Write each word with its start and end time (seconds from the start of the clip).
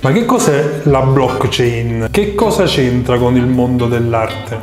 Ma 0.00 0.12
che 0.12 0.24
cos'è 0.24 0.82
la 0.84 1.00
blockchain? 1.00 2.06
Che 2.12 2.36
cosa 2.36 2.64
c'entra 2.64 3.18
con 3.18 3.34
il 3.34 3.46
mondo 3.46 3.86
dell'arte? 3.86 4.60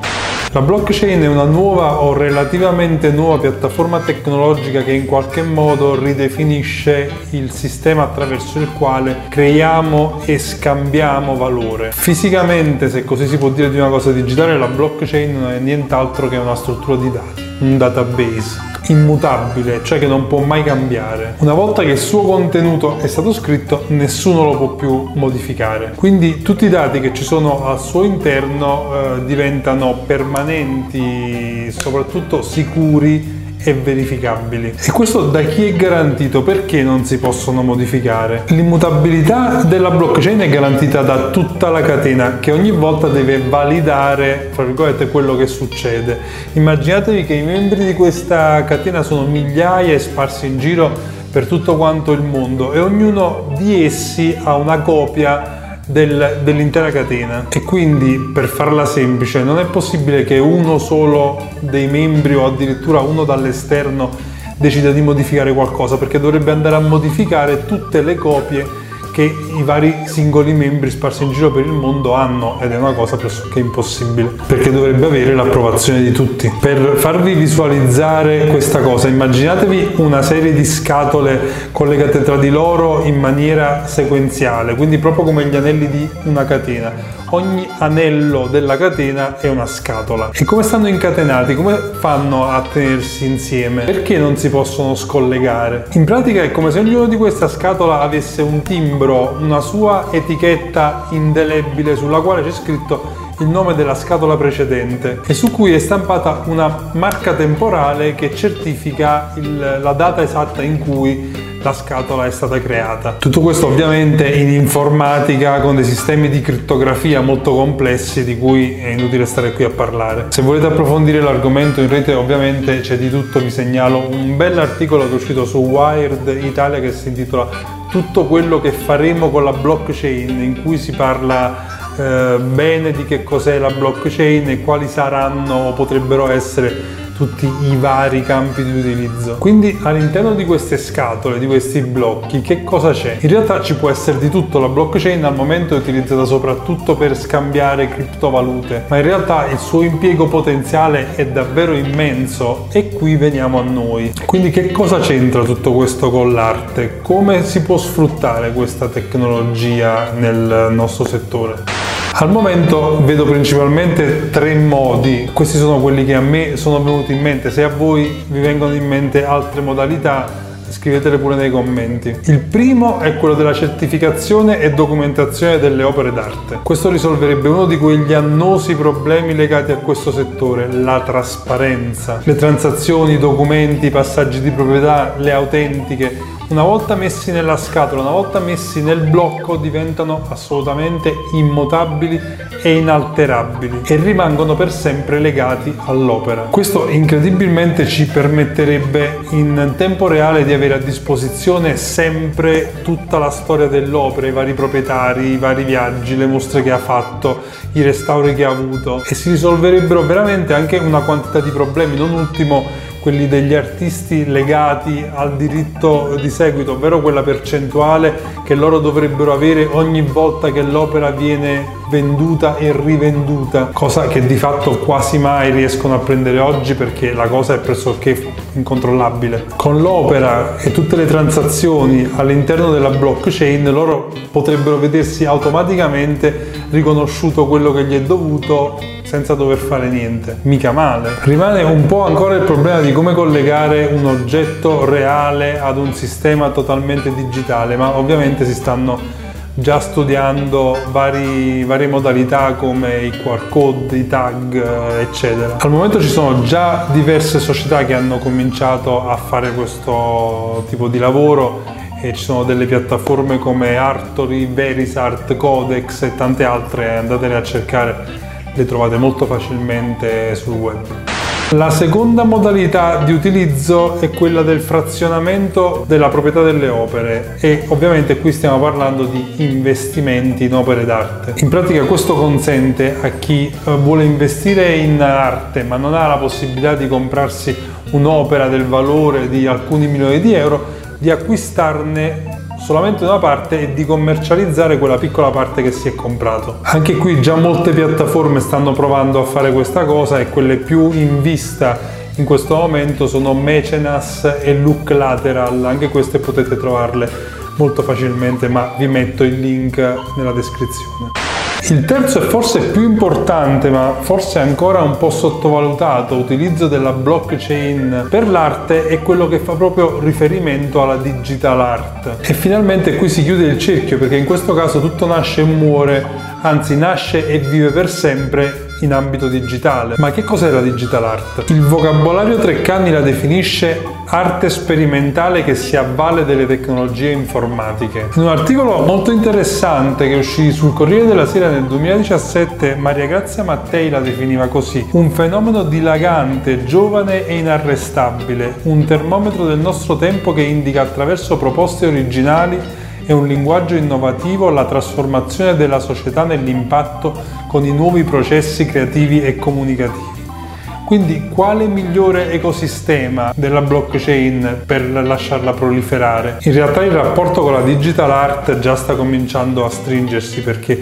La 0.53 0.61
blockchain 0.61 1.21
è 1.23 1.27
una 1.27 1.43
nuova 1.43 2.01
o 2.01 2.13
relativamente 2.13 3.11
nuova 3.11 3.39
piattaforma 3.39 3.99
tecnologica 3.99 4.81
che 4.81 4.93
in 4.93 5.05
qualche 5.05 5.41
modo 5.41 6.01
ridefinisce 6.01 7.11
il 7.31 7.51
sistema 7.51 8.03
attraverso 8.03 8.59
il 8.59 8.71
quale 8.71 9.23
creiamo 9.27 10.21
e 10.23 10.39
scambiamo 10.39 11.35
valore. 11.35 11.91
Fisicamente, 11.91 12.87
se 12.87 13.03
così 13.03 13.27
si 13.27 13.37
può 13.37 13.49
dire 13.49 13.69
di 13.69 13.77
una 13.77 13.89
cosa 13.89 14.13
digitale, 14.13 14.57
la 14.57 14.67
blockchain 14.67 15.37
non 15.37 15.51
è 15.51 15.59
nient'altro 15.59 16.29
che 16.29 16.37
una 16.37 16.55
struttura 16.55 16.95
di 16.95 17.11
dati, 17.11 17.43
un 17.59 17.77
database 17.77 18.74
immutabile, 18.87 19.81
cioè 19.83 19.99
che 19.99 20.07
non 20.07 20.27
può 20.27 20.39
mai 20.39 20.63
cambiare. 20.63 21.35
Una 21.39 21.53
volta 21.53 21.83
che 21.83 21.91
il 21.91 21.97
suo 21.97 22.21
contenuto 22.21 22.97
è 22.99 23.07
stato 23.07 23.33
scritto, 23.33 23.85
nessuno 23.87 24.43
lo 24.43 24.57
può 24.57 24.75
più 24.75 25.11
modificare. 25.13 25.93
Quindi 25.95 26.41
tutti 26.41 26.65
i 26.65 26.69
dati 26.69 26.99
che 26.99 27.13
ci 27.13 27.23
sono 27.23 27.65
al 27.67 27.79
suo 27.79 28.03
interno 28.03 28.91
eh, 28.93 29.25
diventano 29.25 29.99
permanenti, 30.05 31.71
soprattutto 31.71 32.41
sicuri 32.41 33.44
e 33.57 33.73
verificabili. 33.73 34.73
E 34.79 34.91
questo 34.91 35.27
da 35.27 35.41
chi 35.41 35.65
è 35.65 35.75
garantito? 35.75 36.43
Perché 36.43 36.83
non 36.83 37.05
si 37.05 37.17
possono 37.17 37.63
modificare? 37.63 38.43
L'immutabilità 38.47 39.63
della 39.63 39.89
blockchain 39.89 40.39
è 40.39 40.49
garantita 40.49 41.01
da 41.01 41.29
tutta 41.29 41.69
la 41.69 41.81
catena 41.81 42.39
che 42.39 42.51
ogni 42.51 42.71
volta 42.71 43.07
deve 43.07 43.39
validare, 43.39 44.49
fra 44.51 44.63
virgolette, 44.63 45.09
quello 45.09 45.35
che 45.35 45.47
succede. 45.47 46.19
Immaginatevi 46.53 47.25
che 47.25 47.33
i 47.33 47.43
membri 47.43 47.85
di 47.85 47.93
questa 47.93 48.63
catena 48.63 49.01
sono 49.03 49.25
migliaia 49.25 49.93
e 49.93 49.99
sparsi 49.99 50.45
in 50.45 50.59
giro 50.59 51.13
per 51.31 51.47
tutto 51.47 51.75
quanto 51.75 52.13
il 52.13 52.21
mondo 52.21 52.71
e 52.71 52.79
ognuno 52.79 53.53
di 53.57 53.83
essi 53.83 54.37
ha 54.41 54.55
una 54.55 54.79
copia 54.79 55.64
del, 55.85 56.41
dell'intera 56.43 56.91
catena. 56.91 57.47
E 57.49 57.61
quindi 57.61 58.31
per 58.33 58.47
farla 58.47 58.85
semplice 58.85 59.43
non 59.43 59.59
è 59.59 59.65
possibile 59.65 60.23
che 60.23 60.37
uno 60.37 60.77
solo 60.77 61.47
dei 61.59 61.87
membri 61.87 62.35
o 62.35 62.45
addirittura 62.45 62.99
uno 62.99 63.23
dall'esterno 63.23 64.09
decida 64.57 64.91
di 64.91 65.01
modificare 65.01 65.53
qualcosa 65.53 65.97
perché 65.97 66.19
dovrebbe 66.19 66.51
andare 66.51 66.75
a 66.75 66.79
modificare 66.79 67.65
tutte 67.65 68.01
le 68.01 68.15
copie 68.15 68.83
che 69.15 69.23
i 69.23 69.63
vari 69.63 69.95
singoli 70.07 70.51
membri 70.51 70.89
sparsi 70.89 71.23
in 71.23 71.31
giro 71.31 71.49
per 71.49 71.63
il 71.63 71.71
mondo 71.71 72.15
hanno 72.15 72.59
ed 72.59 72.73
è 72.73 72.75
una 72.75 72.91
cosa 72.91 73.15
pressoché 73.15 73.59
impossibile 73.59 74.29
perché 74.45 74.73
dovrebbe 74.73 75.05
avere 75.05 75.33
l'approvazione 75.33 76.01
di 76.01 76.11
tutti. 76.11 76.51
Per 76.59 76.95
farvi 76.97 77.33
visualizzare 77.33 78.47
questa 78.47 78.81
cosa 78.81 79.07
immaginatevi 79.07 79.93
una 79.99 80.21
serie 80.21 80.51
di 80.51 80.65
scatole 80.65 81.69
collegate 81.71 82.23
tra 82.23 82.35
di 82.35 82.49
loro 82.49 83.05
in 83.05 83.17
maniera 83.17 83.87
sequenziale, 83.87 84.75
quindi 84.75 84.97
proprio 84.97 85.23
come 85.23 85.45
gli 85.45 85.55
anelli 85.55 85.89
di 85.89 86.09
una 86.23 86.43
catena 86.43 87.15
ogni 87.35 87.67
anello 87.79 88.47
della 88.47 88.77
catena 88.77 89.37
è 89.39 89.47
una 89.47 89.65
scatola. 89.65 90.29
E 90.33 90.43
come 90.43 90.63
stanno 90.63 90.87
incatenati? 90.87 91.55
Come 91.55 91.77
fanno 91.99 92.47
a 92.47 92.61
tenersi 92.71 93.25
insieme? 93.25 93.83
Perché 93.83 94.17
non 94.17 94.37
si 94.37 94.49
possono 94.49 94.95
scollegare? 94.95 95.87
In 95.93 96.05
pratica 96.05 96.43
è 96.43 96.51
come 96.51 96.71
se 96.71 96.79
ognuno 96.79 97.05
di 97.05 97.15
questa 97.15 97.47
scatola 97.47 98.01
avesse 98.01 98.41
un 98.41 98.61
timbro, 98.61 99.04
una 99.13 99.59
sua 99.59 100.07
etichetta 100.11 101.07
indelebile 101.09 101.95
sulla 101.95 102.21
quale 102.21 102.43
c'è 102.43 102.51
scritto 102.51 103.23
il 103.39 103.47
nome 103.47 103.75
della 103.75 103.95
scatola 103.95 104.37
precedente 104.37 105.21
e 105.25 105.33
su 105.33 105.51
cui 105.51 105.73
è 105.73 105.79
stampata 105.79 106.43
una 106.45 106.89
marca 106.93 107.33
temporale 107.33 108.15
che 108.15 108.33
certifica 108.33 109.33
il, 109.35 109.79
la 109.81 109.93
data 109.93 110.21
esatta 110.21 110.61
in 110.61 110.79
cui 110.79 111.53
la 111.65 111.73
scatola 111.73 112.27
è 112.27 112.31
stata 112.31 112.61
creata. 112.61 113.15
Tutto 113.17 113.41
questo 113.41 113.65
ovviamente 113.65 114.27
in 114.27 114.51
informatica 114.51 115.59
con 115.61 115.75
dei 115.75 115.83
sistemi 115.83 116.29
di 116.29 116.39
crittografia 116.39 117.21
molto 117.21 117.55
complessi 117.55 118.23
di 118.23 118.37
cui 118.37 118.79
è 118.79 118.89
inutile 118.89 119.25
stare 119.25 119.51
qui 119.51 119.63
a 119.63 119.71
parlare. 119.71 120.27
Se 120.29 120.43
volete 120.43 120.67
approfondire 120.67 121.19
l'argomento 121.21 121.81
in 121.81 121.89
rete 121.89 122.13
ovviamente 122.13 122.81
c'è 122.81 122.97
di 122.97 123.09
tutto, 123.09 123.39
vi 123.39 123.49
segnalo 123.49 124.07
un 124.07 124.37
bell'articolo 124.37 125.05
che 125.05 125.11
è 125.11 125.15
uscito 125.15 125.43
su 125.45 125.57
Wired 125.57 126.27
Italia 126.43 126.79
che 126.79 126.91
si 126.91 127.07
intitola 127.07 127.74
Tutto 127.95 128.25
quello 128.25 128.59
che 128.59 128.73
faremo 128.73 129.29
con 129.29 129.45
la 129.45 129.53
blockchain 129.53 130.41
in 130.41 130.61
cui 130.61 130.77
si 130.77 130.91
parla 130.91 131.95
eh, 131.95 132.39
bene 132.39 132.91
di 132.91 133.05
che 133.05 133.23
cos'è 133.23 133.57
la 133.57 133.69
blockchain 133.69 134.49
e 134.49 134.59
quali 134.59 134.85
saranno 134.89 135.69
o 135.69 135.71
potrebbero 135.71 136.29
essere 136.29 137.04
tutti 137.15 137.45
i 137.45 137.77
vari 137.77 138.21
campi 138.23 138.63
di 138.63 138.77
utilizzo. 138.77 139.37
Quindi 139.39 139.79
all'interno 139.83 140.33
di 140.33 140.45
queste 140.45 140.77
scatole, 140.77 141.39
di 141.39 141.45
questi 141.45 141.81
blocchi, 141.81 142.41
che 142.41 142.63
cosa 142.63 142.91
c'è? 142.91 143.17
In 143.21 143.29
realtà 143.29 143.61
ci 143.61 143.75
può 143.75 143.89
essere 143.89 144.19
di 144.19 144.29
tutto, 144.29 144.59
la 144.59 144.67
blockchain 144.67 145.23
al 145.23 145.33
momento 145.33 145.75
è 145.75 145.77
utilizzata 145.77 146.25
soprattutto 146.25 146.95
per 146.95 147.17
scambiare 147.17 147.87
criptovalute, 147.87 148.83
ma 148.87 148.97
in 148.97 149.03
realtà 149.03 149.47
il 149.47 149.59
suo 149.59 149.81
impiego 149.81 150.27
potenziale 150.27 151.15
è 151.15 151.25
davvero 151.25 151.73
immenso 151.73 152.67
e 152.71 152.89
qui 152.89 153.15
veniamo 153.15 153.59
a 153.59 153.63
noi. 153.63 154.13
Quindi 154.25 154.49
che 154.49 154.71
cosa 154.71 154.99
c'entra 154.99 155.43
tutto 155.43 155.71
questo 155.71 156.11
con 156.11 156.33
l'arte? 156.33 156.99
Come 157.01 157.45
si 157.45 157.61
può 157.61 157.77
sfruttare 157.77 158.51
questa 158.51 158.87
tecnologia 158.87 160.11
nel 160.11 160.67
nostro 160.71 161.05
settore? 161.05 161.94
Al 162.17 162.31
momento 162.31 163.03
vedo 163.03 163.25
principalmente 163.25 164.29
tre 164.29 164.55
modi, 164.55 165.29
questi 165.33 165.57
sono 165.57 165.81
quelli 165.81 166.05
che 166.05 166.13
a 166.13 166.21
me 166.21 166.55
sono 166.55 166.81
venuti 166.81 167.11
in 167.11 167.19
mente, 167.19 167.51
se 167.51 167.61
a 167.61 167.67
voi 167.67 168.23
vi 168.29 168.39
vengono 168.39 168.73
in 168.73 168.87
mente 168.87 169.25
altre 169.25 169.59
modalità 169.59 170.25
scrivetele 170.69 171.17
pure 171.17 171.35
nei 171.35 171.51
commenti. 171.51 172.15
Il 172.27 172.39
primo 172.39 172.99
è 172.99 173.17
quello 173.17 173.33
della 173.33 173.53
certificazione 173.53 174.61
e 174.61 174.71
documentazione 174.71 175.59
delle 175.59 175.83
opere 175.83 176.13
d'arte. 176.13 176.59
Questo 176.63 176.89
risolverebbe 176.89 177.49
uno 177.49 177.65
di 177.65 177.77
quegli 177.77 178.13
annosi 178.13 178.75
problemi 178.75 179.35
legati 179.35 179.73
a 179.73 179.77
questo 179.77 180.13
settore, 180.13 180.71
la 180.71 181.01
trasparenza. 181.01 182.21
Le 182.23 182.35
transazioni, 182.35 183.15
i 183.15 183.19
documenti, 183.19 183.87
i 183.87 183.91
passaggi 183.91 184.39
di 184.39 184.51
proprietà, 184.51 185.15
le 185.17 185.33
autentiche 185.33 186.17
una 186.47 186.63
volta 186.63 186.95
messi 186.95 187.31
nella 187.31 187.57
scatola, 187.57 188.01
una 188.01 188.11
volta 188.11 188.39
messi 188.39 188.81
nel 188.81 188.99
blocco 188.99 189.55
diventano 189.55 190.25
assolutamente 190.29 191.11
immutabili 191.33 192.21
e 192.61 192.77
inalterabili 192.77 193.81
e 193.85 193.95
rimangono 193.95 194.55
per 194.55 194.71
sempre 194.71 195.19
legati 195.19 195.75
all'opera. 195.85 196.43
Questo 196.43 196.87
incredibilmente 196.87 197.87
ci 197.87 198.05
permetterebbe 198.05 199.19
in 199.31 199.73
tempo 199.75 200.07
reale 200.07 200.45
di 200.45 200.53
avere 200.53 200.75
a 200.75 200.79
disposizione 200.79 201.77
sempre 201.77 202.81
tutta 202.83 203.17
la 203.17 203.31
storia 203.31 203.67
dell'opera, 203.67 204.27
i 204.27 204.31
vari 204.31 204.53
proprietari, 204.53 205.31
i 205.31 205.37
vari 205.37 205.63
viaggi, 205.63 206.15
le 206.15 206.27
mostre 206.27 206.61
che 206.61 206.71
ha 206.71 206.77
fatto, 206.77 207.41
i 207.73 207.81
restauri 207.81 208.35
che 208.35 208.45
ha 208.45 208.51
avuto 208.51 209.03
e 209.03 209.15
si 209.15 209.31
risolverebbero 209.31 210.01
veramente 210.03 210.53
anche 210.53 210.77
una 210.77 211.01
quantità 211.01 211.39
di 211.39 211.49
problemi, 211.49 211.97
non 211.97 212.11
ultimo 212.11 212.93
quelli 213.05 213.27
degli 213.27 213.53
artisti 213.53 214.25
legati 214.25 215.05
al 215.07 215.37
diritto 215.37 216.15
di 216.19 216.27
seguito, 216.31 216.71
ovvero 216.71 217.01
quella 217.01 217.21
percentuale 217.21 218.19
che 218.43 218.55
loro 218.55 218.79
dovrebbero 218.79 219.31
avere 219.31 219.63
ogni 219.63 220.01
volta 220.01 220.51
che 220.51 220.63
l'opera 220.63 221.11
viene 221.11 221.83
venduta 221.89 222.57
e 222.57 222.71
rivenduta, 222.71 223.69
cosa 223.71 224.07
che 224.07 224.25
di 224.25 224.35
fatto 224.35 224.79
quasi 224.79 225.17
mai 225.17 225.51
riescono 225.51 225.95
a 225.95 225.99
prendere 225.99 226.39
oggi 226.39 226.73
perché 226.73 227.13
la 227.13 227.27
cosa 227.27 227.55
è 227.55 227.59
pressoché 227.59 228.33
incontrollabile. 228.53 229.45
Con 229.55 229.81
l'opera 229.81 230.57
e 230.57 230.71
tutte 230.71 230.95
le 230.95 231.05
transazioni 231.05 232.09
all'interno 232.15 232.71
della 232.71 232.89
blockchain 232.89 233.71
loro 233.71 234.11
potrebbero 234.31 234.77
vedersi 234.77 235.25
automaticamente 235.25 236.63
riconosciuto 236.71 237.45
quello 237.45 237.71
che 237.71 237.83
gli 237.83 237.95
è 237.95 238.01
dovuto 238.01 238.79
senza 239.03 239.35
dover 239.35 239.57
fare 239.57 239.87
niente. 239.87 240.39
Mica 240.43 240.71
male. 240.71 241.11
Rimane 241.21 241.61
un 241.61 241.85
po' 241.85 242.05
ancora 242.05 242.35
il 242.35 242.43
problema 242.43 242.79
di 242.81 242.91
come 242.91 243.13
collegare 243.13 243.85
un 243.85 244.05
oggetto 244.05 244.83
reale 244.85 245.59
ad 245.59 245.77
un 245.77 245.93
sistema 245.93 246.49
totalmente 246.49 247.13
digitale, 247.13 247.77
ma 247.77 247.97
ovviamente 247.97 248.45
si 248.45 248.53
stanno 248.53 249.23
già 249.57 249.79
studiando 249.79 250.77
vari, 250.91 251.63
varie 251.63 251.87
modalità 251.87 252.53
come 252.53 253.05
i 253.05 253.09
QR 253.09 253.47
code, 253.47 253.97
i 253.97 254.07
tag, 254.07 254.99
eccetera. 254.99 255.57
Al 255.59 255.71
momento 255.71 256.01
ci 256.01 256.09
sono 256.09 256.43
già 256.43 256.87
diverse 256.91 257.39
società 257.39 257.85
che 257.85 257.93
hanno 257.93 258.17
cominciato 258.17 259.07
a 259.07 259.15
fare 259.15 259.53
questo 259.53 260.65
tipo 260.69 260.89
di 260.89 260.99
lavoro 260.99 261.63
e 262.01 262.13
ci 262.13 262.23
sono 262.23 262.43
delle 262.43 262.65
piattaforme 262.65 263.39
come 263.39 263.77
Artory, 263.77 264.45
Verisart, 264.45 265.37
Codex 265.37 266.01
e 266.01 266.15
tante 266.15 266.43
altre, 266.43 266.97
andatele 266.97 267.35
a 267.35 267.43
cercare 267.43 268.23
le 268.53 268.65
trovate 268.65 268.97
molto 268.97 269.25
facilmente 269.25 270.35
sul 270.35 270.53
web. 270.53 271.14
La 271.51 271.69
seconda 271.69 272.23
modalità 272.23 273.03
di 273.03 273.13
utilizzo 273.13 273.99
è 273.99 274.09
quella 274.09 274.41
del 274.41 274.61
frazionamento 274.61 275.85
della 275.87 276.09
proprietà 276.09 276.41
delle 276.41 276.69
opere 276.69 277.37
e 277.39 277.65
ovviamente 277.67 278.17
qui 278.17 278.31
stiamo 278.31 278.59
parlando 278.59 279.05
di 279.05 279.35
investimenti 279.37 280.45
in 280.45 280.55
opere 280.55 280.85
d'arte. 280.85 281.33
In 281.43 281.49
pratica 281.49 281.83
questo 281.83 282.15
consente 282.15 282.97
a 282.99 283.09
chi 283.09 283.47
eh, 283.47 283.75
vuole 283.75 284.05
investire 284.05 284.75
in 284.77 284.99
arte 284.99 285.61
ma 285.61 285.77
non 285.77 285.93
ha 285.93 286.07
la 286.07 286.17
possibilità 286.17 286.73
di 286.73 286.87
comprarsi 286.87 287.55
un'opera 287.91 288.47
del 288.47 288.65
valore 288.65 289.29
di 289.29 289.45
alcuni 289.45 289.85
milioni 289.85 290.19
di 290.19 290.33
euro 290.33 290.65
di 290.97 291.11
acquistarne 291.11 292.34
solamente 292.65 293.03
una 293.03 293.19
parte 293.19 293.59
e 293.59 293.73
di 293.75 293.85
commercializzare 293.85 294.79
quella 294.79 294.97
piccola 294.97 295.29
parte 295.29 295.61
che 295.61 295.71
si 295.71 295.87
è 295.87 295.93
comprato. 295.93 296.61
Anche 296.63 296.95
qui 296.95 297.21
già 297.21 297.35
molte 297.35 297.71
piattaforme 297.71 298.39
stanno 298.39 298.71
provando 298.71 299.21
a 299.21 299.23
fare 299.23 299.51
questa 299.53 299.85
cosa 299.85 300.19
e 300.19 300.29
quelle 300.29 300.55
più 300.55 300.91
in 300.91 301.21
vista 301.21 301.77
in 302.15 302.25
questo 302.25 302.55
momento 302.55 303.05
sono 303.05 303.35
Mecenas 303.35 304.39
e 304.41 304.57
Look 304.57 304.89
Lateral, 304.89 305.63
anche 305.63 305.89
queste 305.89 306.17
potete 306.17 306.57
trovarle 306.57 307.07
molto 307.57 307.83
facilmente 307.83 308.47
ma 308.47 308.73
vi 308.79 308.87
metto 308.87 309.23
il 309.23 309.39
link 309.39 309.77
nella 310.17 310.31
descrizione. 310.31 311.24
Il 311.67 311.83
terzo 311.83 312.21
e 312.21 312.25
forse 312.27 312.59
più 312.69 312.83
importante, 312.83 313.71
ma 313.71 313.95
forse 313.99 314.37
ancora 314.37 314.81
un 314.81 314.97
po' 314.97 315.09
sottovalutato, 315.09 316.13
utilizzo 316.13 316.67
della 316.67 316.91
blockchain 316.91 318.05
per 318.07 318.27
l'arte 318.27 318.87
è 318.87 319.01
quello 319.01 319.27
che 319.27 319.39
fa 319.39 319.53
proprio 319.53 319.97
riferimento 319.97 320.83
alla 320.83 320.97
digital 320.97 321.59
art. 321.59 322.17
E 322.21 322.33
finalmente 322.35 322.97
qui 322.97 323.09
si 323.09 323.23
chiude 323.23 323.45
il 323.45 323.57
cerchio 323.57 323.97
perché 323.97 324.15
in 324.15 324.25
questo 324.25 324.53
caso 324.53 324.79
tutto 324.79 325.07
nasce 325.07 325.41
e 325.41 325.45
muore, 325.45 326.05
anzi 326.41 326.77
nasce 326.77 327.27
e 327.27 327.39
vive 327.39 327.71
per 327.71 327.89
sempre 327.89 328.64
in 328.81 328.93
ambito 328.93 329.27
digitale. 329.27 329.95
Ma 329.97 330.11
che 330.11 330.23
cos'è 330.23 330.49
la 330.49 330.61
digital 330.61 331.03
art? 331.03 331.49
Il 331.49 331.61
vocabolario 331.61 332.37
Treccani 332.37 332.91
la 332.91 333.01
definisce 333.01 333.81
arte 334.07 334.49
sperimentale 334.49 335.43
che 335.43 335.55
si 335.55 335.75
avvale 335.75 336.25
delle 336.25 336.45
tecnologie 336.45 337.11
informatiche. 337.11 338.09
In 338.15 338.23
un 338.23 338.29
articolo 338.29 338.79
molto 338.79 339.11
interessante 339.11 340.07
che 340.07 340.15
uscì 340.15 340.51
sul 340.51 340.73
Corriere 340.73 341.05
della 341.05 341.25
Sera 341.25 341.49
nel 341.49 341.63
2017, 341.63 342.75
Maria 342.75 343.07
Grazia 343.07 343.43
Mattei 343.43 343.89
la 343.89 343.99
definiva 343.99 344.47
così: 344.47 344.85
un 344.91 345.09
fenomeno 345.09 345.63
dilagante, 345.63 346.65
giovane 346.65 347.25
e 347.25 347.37
inarrestabile, 347.37 348.55
un 348.63 348.85
termometro 348.85 349.45
del 349.45 349.59
nostro 349.59 349.97
tempo 349.97 350.33
che 350.33 350.41
indica 350.41 350.81
attraverso 350.81 351.37
proposte 351.37 351.87
originali 351.87 352.83
e 353.05 353.13
un 353.13 353.27
linguaggio 353.27 353.75
innovativo 353.75 354.49
la 354.49 354.65
trasformazione 354.65 355.55
della 355.55 355.79
società 355.79 356.23
nell'impatto 356.23 357.13
con 357.47 357.65
i 357.65 357.71
nuovi 357.71 358.03
processi 358.03 358.65
creativi 358.65 359.21
e 359.21 359.35
comunicativi. 359.35 360.23
Quindi 360.85 361.29
quale 361.29 361.65
migliore 361.65 362.31
ecosistema 362.31 363.33
della 363.35 363.61
blockchain 363.61 364.63
per 364.67 364.87
lasciarla 364.87 365.53
proliferare? 365.53 366.37
In 366.41 366.53
realtà 366.53 366.83
il 366.83 366.91
rapporto 366.91 367.41
con 367.41 367.53
la 367.53 367.61
digital 367.61 368.11
art 368.11 368.59
già 368.59 368.75
sta 368.75 368.95
cominciando 368.95 369.65
a 369.65 369.69
stringersi 369.69 370.41
perché 370.41 370.79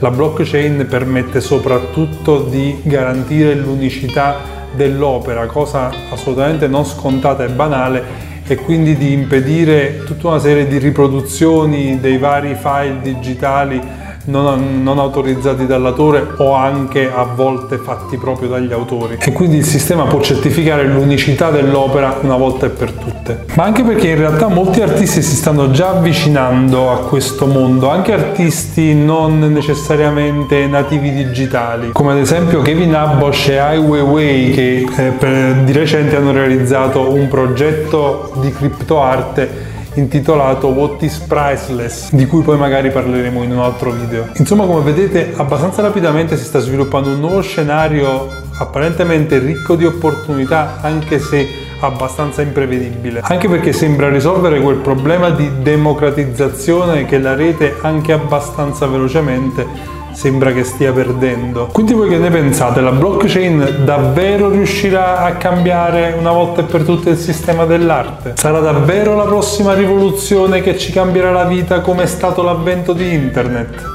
la 0.00 0.10
blockchain 0.10 0.86
permette 0.88 1.40
soprattutto 1.40 2.42
di 2.42 2.80
garantire 2.82 3.54
l'unicità 3.54 4.36
dell'opera, 4.74 5.46
cosa 5.46 5.88
assolutamente 6.10 6.66
non 6.66 6.84
scontata 6.84 7.44
e 7.44 7.48
banale 7.48 8.32
e 8.46 8.56
quindi 8.56 8.96
di 8.96 9.12
impedire 9.12 10.04
tutta 10.04 10.28
una 10.28 10.38
serie 10.38 10.66
di 10.66 10.78
riproduzioni 10.78 11.98
dei 11.98 12.18
vari 12.18 12.54
file 12.54 13.00
digitali 13.00 13.80
non, 14.24 14.82
non, 14.82 14.98
autorizzati 14.98 15.66
dall'autore 15.66 16.34
o 16.36 16.54
anche 16.54 17.10
a 17.12 17.24
volte 17.24 17.78
fatti 17.78 18.16
proprio 18.16 18.48
dagli 18.48 18.72
autori. 18.72 19.18
E 19.20 19.32
quindi 19.32 19.56
il 19.56 19.64
sistema 19.64 20.04
può 20.04 20.20
certificare 20.20 20.84
l'unicità 20.84 21.50
dell'opera 21.50 22.18
una 22.22 22.36
volta 22.36 22.66
e 22.66 22.70
per 22.70 22.92
tutte. 22.92 23.44
Ma 23.54 23.64
anche 23.64 23.82
perché 23.82 24.08
in 24.08 24.18
realtà 24.18 24.48
molti 24.48 24.80
artisti 24.80 25.22
si 25.22 25.36
stanno 25.36 25.70
già 25.70 25.90
avvicinando 25.90 26.90
a 26.90 26.98
questo 27.06 27.46
mondo 27.46 27.90
anche 27.90 28.12
artisti 28.12 28.94
non 28.94 29.38
necessariamente 29.38 30.66
nativi 30.66 31.12
digitali 31.12 31.90
come 31.92 32.12
ad 32.12 32.18
esempio 32.18 32.62
Kevin 32.62 32.94
Abosch 32.94 33.48
e 33.48 33.56
Ai 33.56 33.78
Weiwei 33.78 34.50
che 34.50 34.86
eh, 34.96 35.10
per, 35.10 35.54
di 35.64 35.72
recente 35.72 36.16
hanno 36.16 36.32
realizzato 36.32 37.12
un 37.12 37.28
progetto 37.28 38.32
di 38.40 38.52
criptoarte 38.52 39.72
intitolato 39.94 40.68
What 40.68 41.02
is 41.02 41.18
Priceless, 41.18 42.12
di 42.12 42.26
cui 42.26 42.42
poi 42.42 42.56
magari 42.56 42.90
parleremo 42.90 43.42
in 43.42 43.52
un 43.52 43.58
altro 43.58 43.90
video. 43.90 44.28
Insomma, 44.36 44.66
come 44.66 44.82
vedete, 44.82 45.32
abbastanza 45.36 45.82
rapidamente 45.82 46.36
si 46.36 46.44
sta 46.44 46.58
sviluppando 46.58 47.10
un 47.10 47.20
nuovo 47.20 47.40
scenario 47.40 48.28
apparentemente 48.58 49.38
ricco 49.38 49.74
di 49.76 49.84
opportunità, 49.84 50.78
anche 50.80 51.18
se 51.18 51.46
abbastanza 51.80 52.42
imprevedibile. 52.42 53.20
Anche 53.22 53.48
perché 53.48 53.72
sembra 53.72 54.08
risolvere 54.08 54.60
quel 54.60 54.76
problema 54.76 55.30
di 55.30 55.50
democratizzazione 55.62 57.04
che 57.04 57.18
la 57.18 57.34
rete 57.34 57.76
anche 57.82 58.12
abbastanza 58.12 58.86
velocemente 58.86 59.92
sembra 60.14 60.52
che 60.52 60.64
stia 60.64 60.92
perdendo. 60.92 61.68
Quindi 61.72 61.92
voi 61.92 62.08
che 62.08 62.18
ne 62.18 62.30
pensate? 62.30 62.80
La 62.80 62.92
blockchain 62.92 63.84
davvero 63.84 64.48
riuscirà 64.48 65.18
a 65.18 65.32
cambiare 65.32 66.14
una 66.18 66.32
volta 66.32 66.62
e 66.62 66.64
per 66.64 66.84
tutte 66.84 67.10
il 67.10 67.16
sistema 67.16 67.64
dell'arte? 67.64 68.34
Sarà 68.36 68.60
davvero 68.60 69.14
la 69.14 69.24
prossima 69.24 69.74
rivoluzione 69.74 70.60
che 70.62 70.78
ci 70.78 70.92
cambierà 70.92 71.30
la 71.30 71.44
vita 71.44 71.80
come 71.80 72.04
è 72.04 72.06
stato 72.06 72.42
l'avvento 72.42 72.92
di 72.92 73.12
internet? 73.12 73.93